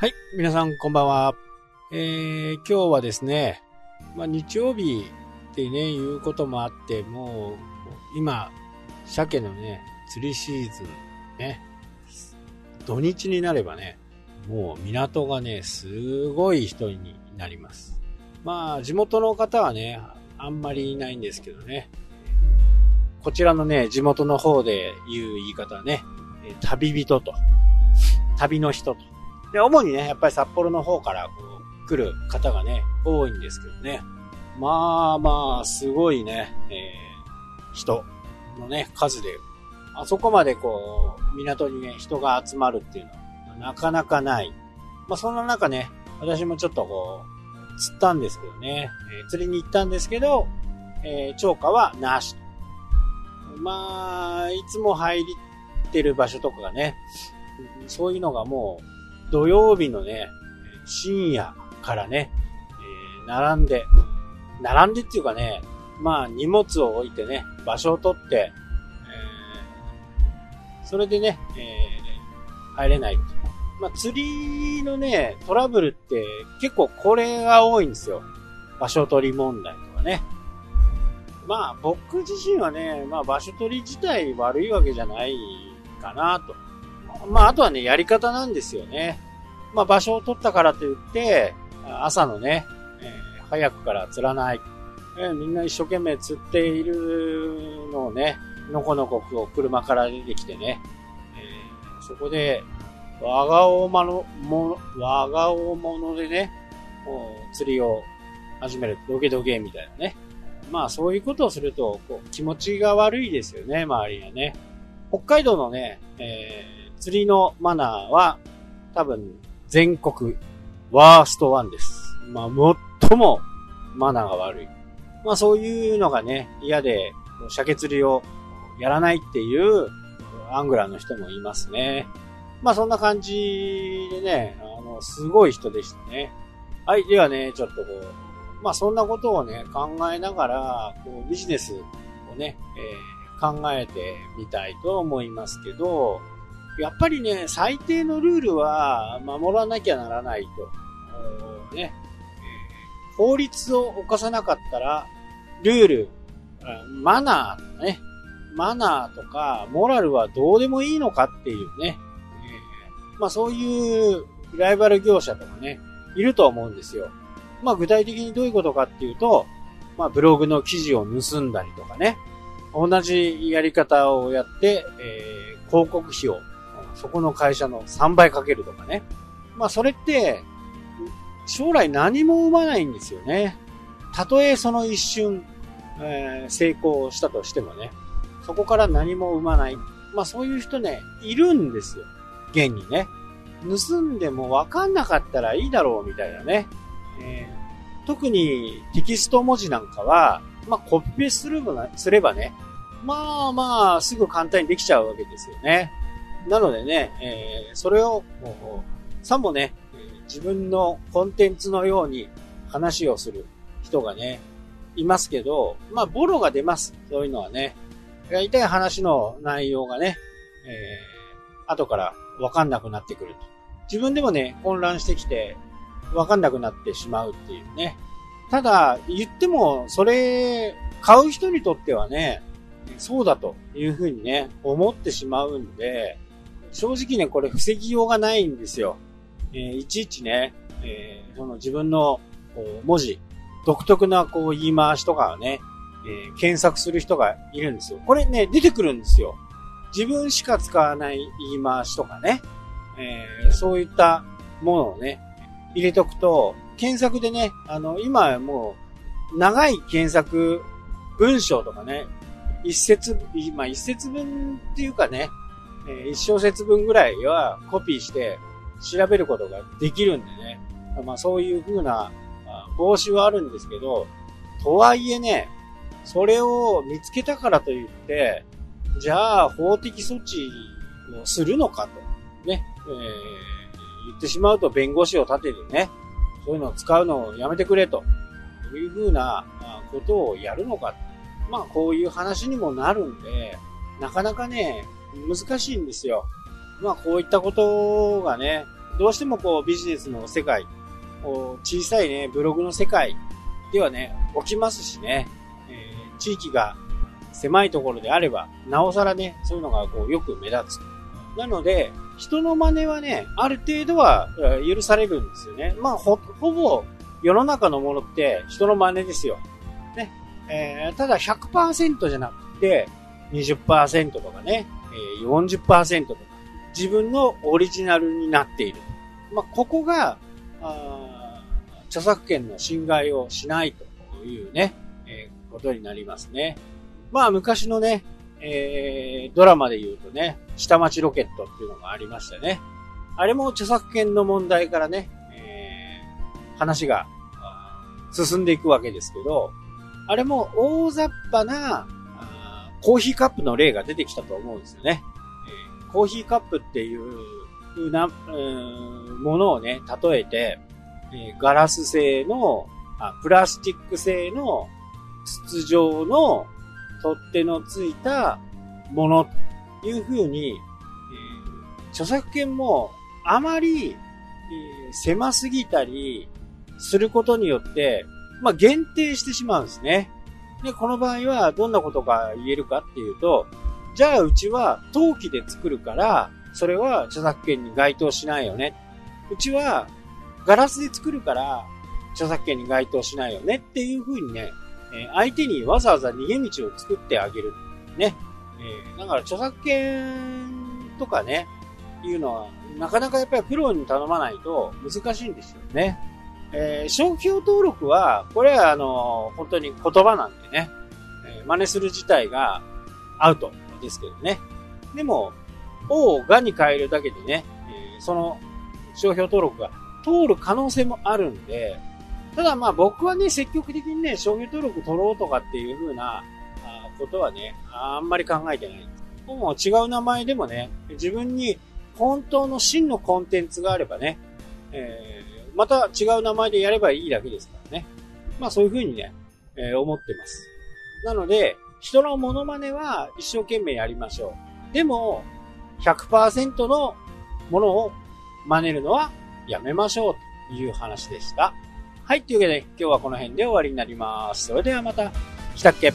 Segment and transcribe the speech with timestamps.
[0.00, 1.34] はい、皆さんこんばんは。
[1.90, 3.60] えー、今日はですね、
[4.14, 5.04] まあ、日曜日
[5.50, 7.54] ってね、いうこともあって、も
[8.14, 8.52] う、今、
[9.06, 10.86] 鮭のね、釣りシーズン、
[11.40, 11.60] ね、
[12.86, 13.98] 土日になればね、
[14.46, 18.00] もう港がね、すごい人になります。
[18.44, 20.00] まあ、地元の方はね、
[20.38, 21.90] あんまりいないんですけどね、
[23.24, 26.04] こちらのね、地元の方で言う言い方はね、
[26.60, 27.34] 旅人と、
[28.38, 29.17] 旅の人と。
[29.52, 31.32] で、主にね、やっぱり札幌の方からこ
[31.84, 34.02] う来る方がね、多いんですけどね。
[34.58, 37.08] まあまあ、すごいね、えー
[37.74, 38.04] 人
[38.58, 39.28] のね、数で、
[39.94, 44.52] あそこまでこう、港にね、人が集まるっていうのは、なかなかない。
[45.06, 45.88] まあそんな中ね、
[46.20, 47.22] 私もちょっとこ
[47.76, 48.90] う、釣ったんですけどね、
[49.22, 50.48] えー釣りに行ったんですけど、
[51.04, 52.34] えー超過はなし。
[53.60, 55.24] まあ、いつも入っ
[55.92, 56.96] てる場所とかがね、
[57.86, 58.97] そういうのがもう、
[59.30, 60.30] 土曜日のね、
[60.86, 62.30] 深夜からね、
[62.80, 63.84] えー並んで、
[64.62, 65.62] 並んでっていうかね、
[66.00, 68.52] まあ荷物を置いてね、場所を取って、
[70.82, 73.16] えーそれでね、えー入れない。
[73.80, 76.24] まあ釣りのね、トラブルって
[76.60, 78.22] 結構これが多いんですよ。
[78.80, 80.22] 場所取り問題とかね。
[81.46, 85.34] まあ僕自身はね、まあ場所取り自体悪いわけじゃない
[86.00, 86.54] かなと。
[87.26, 89.18] まああとはね、やり方なんですよね。
[89.74, 91.54] まあ場所を取ったからといって、
[92.00, 92.64] 朝のね、
[93.00, 94.60] えー早くから釣らない。
[95.18, 98.36] えーみんな一生懸命釣っているのをね、
[98.70, 100.80] のこのここう車から出てきてね、
[101.36, 102.62] えーそこで、
[103.20, 106.50] 我が大物、も我が大物でね、
[107.04, 108.02] こう釣りを
[108.60, 108.98] 始める。
[109.08, 110.16] ドケドケみたいなね。
[110.70, 114.54] まあそういうことをすると、こう気持ちが悪いですよね、周りがね。
[115.10, 118.38] 北海道のね、えー釣りのマナーは
[118.94, 119.34] 多分
[119.68, 120.36] 全国
[120.90, 122.16] ワーストワンです。
[122.30, 123.40] まあ最も
[123.94, 124.68] マナーが悪い。
[125.24, 127.12] まあそういうのがね、嫌で
[127.50, 128.22] 鮭釣りを
[128.80, 129.88] やらないっていう
[130.50, 132.06] アングラーの人もいますね。
[132.62, 136.32] まあそんな感じでね、あの、すごい人でしたね。
[136.86, 141.74] はい、ではね、ちょっとこう、まあそんなことをね、考えながら、こうビジネス
[142.32, 146.20] をね、えー考えてみたいと思いますけど、
[146.78, 150.44] やっぱりね、最低のルールは守らなきゃならない
[151.70, 151.74] と。
[151.74, 151.92] ね、
[153.16, 155.06] 法律を犯さなかったら、
[155.62, 156.08] ルール、
[157.02, 157.98] マナーとかね、
[158.54, 161.98] マナーとか、モラルはどうでもいいのかっていうね、
[163.18, 164.24] まあそういう
[164.56, 165.80] ライバル業者とかね、
[166.16, 167.10] いると思うんですよ。
[167.62, 169.46] まあ具体的にどういうことかっていうと、
[169.96, 172.16] まあブログの記事を盗んだりとかね、
[172.72, 176.40] 同じやり方をやって、えー広告費を
[177.00, 179.02] そこの会社の3倍かけるとかね。
[179.56, 180.42] まあそれって、
[181.46, 183.56] 将来何も生まないんですよね。
[184.12, 185.44] たとえその一瞬、
[186.00, 187.90] えー成功したとしてもね、
[188.42, 189.76] そこから何も生まない。
[190.14, 192.04] まあそういう人ね、いるんですよ。
[192.50, 193.06] 現にね。
[193.62, 196.66] 盗んでも分かんなかったらいいだろうみたいなね。
[197.22, 197.58] えー
[198.06, 202.54] 特にテキスト文字なんかは、まあコピペすればすればね、
[203.04, 205.92] まあまあすぐ簡単にできちゃうわけですよね。
[206.46, 208.84] なのでね、えーそれをも
[209.22, 209.72] う、さもね、
[210.28, 212.28] 自分のコンテンツのように
[212.68, 213.46] 話をする
[213.82, 214.40] 人がね、
[214.96, 216.94] いますけど、まあ、ボロが出ます。
[217.08, 217.74] そういうのはね。
[218.30, 220.16] 大体話の内容がね、
[220.66, 223.40] えー、後からわかんなくなってくると。
[223.90, 225.56] 自分でもね、混乱してきて、
[226.12, 227.96] わかんなくなってしまうっていうね。
[228.50, 232.42] ただ、言っても、それ、買う人にとってはね、
[232.98, 236.18] そうだというふうにね、思ってしまうんで、
[236.72, 238.96] 正直ね、これ防ぎようがないんですよ。
[239.52, 242.20] えーいちいちね、えーその自分の
[242.84, 243.20] 文字、
[243.66, 245.60] 独特なこう言い回しとかをね、
[246.06, 248.00] えー検索する人がいるんですよ。
[248.06, 249.34] これね、出てくるんですよ。
[249.96, 251.18] 自分しか使わない
[251.52, 252.40] 言い回しとかね、
[252.98, 254.24] えーそういった
[254.62, 255.20] ものをね、
[255.74, 258.74] 入れとくと、検索でね、あの、今はも
[259.34, 260.62] う、長い検索
[261.18, 262.06] 文章とかね、
[262.64, 263.18] 一節、
[263.54, 265.28] まあ一節分っていうかね、
[265.88, 268.38] えー一小節分ぐらいはコピーして
[268.80, 270.60] 調べることができるんでね、
[271.04, 272.12] まあそういう風な
[272.46, 274.06] あ防止はあるんですけど、
[274.62, 275.48] とはいえね、
[276.04, 278.44] それを見つけたからといって、
[279.00, 280.50] じゃあ法的措置
[281.20, 283.48] をするのかと、ね、えー
[284.08, 285.90] 言ってしまうと弁護士を立ててね、
[286.46, 288.02] そういうのを使うのをやめてくれと
[288.74, 289.44] いう風な
[289.92, 290.94] ことをやるのか。
[291.50, 293.58] まあこういう話にもなるんで、
[294.00, 294.86] なかなかね、
[295.28, 296.26] 難しいんですよ。
[296.80, 298.64] まあこういったことがね、
[298.98, 300.66] どうしてもこうビジネスの世界、
[301.62, 303.16] 小さいね、ブログの世界
[303.72, 305.28] ではね、起きますしね、
[305.68, 306.76] えー、地域が
[307.32, 311.38] 狭いところであれば、なおさらね、そういうのがこうよく目立つ。
[311.38, 314.28] なので、人の真似はね、ある程度は
[314.66, 315.76] 許されるんですよね。
[315.80, 316.84] まあ、ほ、ほぼ
[317.22, 319.38] 世の中のものって人の真似ですよ。
[319.96, 320.10] ね。
[320.50, 322.88] えー、ただ100%じゃなくて、
[323.32, 324.66] 20%とかね、
[325.22, 326.20] え、40%とか、
[326.76, 328.80] 自分のオリジナルになっている。
[329.32, 330.18] まあ、ここが、
[331.88, 334.74] 著作権の侵害をしないというね、
[335.06, 336.56] えー、ことになりますね。
[337.10, 338.04] まあ、昔のね、
[338.40, 342.60] えー、ドラマで言うとね、下町ロケットっていうのがありましたね。
[343.16, 347.06] あれも著作権の問題からね、えー、話が
[348.12, 349.50] 進んでいくわけですけど、
[350.06, 351.86] あれも大雑把な
[352.82, 355.02] コーヒーカップの例が出てきたと思うんですよね。
[355.82, 357.02] えー、コーヒーカップっていう
[357.74, 360.58] 風な、ものをね、例えて、
[361.12, 364.68] えー、ガラス製のあ、プラスチック製の
[365.46, 366.46] 筒状の
[367.02, 368.38] 取っ手のついた
[368.90, 369.28] もの
[369.82, 372.90] という風に、えー、著作権も
[373.24, 376.28] あまり、えー、狭すぎたり
[376.78, 378.04] することによって、
[378.42, 380.10] まあ、限定してしまうんですね。
[380.62, 383.46] で、この場合はどんなことが言えるかっていうと、
[383.94, 388.74] じゃあうちは陶器で作るから、それは著作権に該当しないよね。
[389.30, 389.86] うちは
[390.46, 391.64] ガラスで作るから
[392.12, 394.50] 著作権に該当しないよねっていう風にね、
[394.94, 397.52] え相手にわざわざ逃げ道を作ってあげる。
[397.96, 398.14] ね。
[398.60, 401.46] えー、だから著作権とかね、
[402.02, 402.46] いうのは、
[402.76, 405.98] なかなかやっぱりプロに頼まないと難しいんですよね。
[406.52, 410.70] えー、商標登録は、これはあの、本当に言葉なんでね、
[411.26, 412.62] えー、真似する自体が
[413.18, 414.38] アウトですけどね。
[414.94, 415.32] でも、
[415.88, 417.44] O をがに変えるだけでね、
[417.94, 418.38] えー、その
[418.94, 419.70] 商標登録が
[420.04, 421.78] 通る可能性もあるんで、
[422.34, 426.22] ただまあ僕はね、積極的にね、商標登録取ろうとかっていう風な
[426.98, 428.88] ことはね、あんまり考えてない。
[429.26, 431.58] もう違う名前でもね、自分に
[431.96, 434.18] 本当の真のコンテンツがあればね、
[434.72, 437.84] えー、また違う名前でやればいいだけですからね。
[438.38, 439.12] まあそういう風にね、
[439.56, 440.46] えー、思ってます。
[441.04, 444.36] なので、人のモノマネは一生懸命やりましょ
[444.70, 444.72] う。
[444.72, 445.24] でも、
[445.80, 446.94] 100%の
[447.50, 447.92] ものを
[448.46, 449.10] 真似るのは
[449.48, 450.14] やめましょう
[450.48, 451.52] という話でした。
[452.04, 454.46] はい、というわけで今日はこの辺で終わりになります。
[454.46, 455.10] それではまた、
[455.56, 455.92] 来たっけ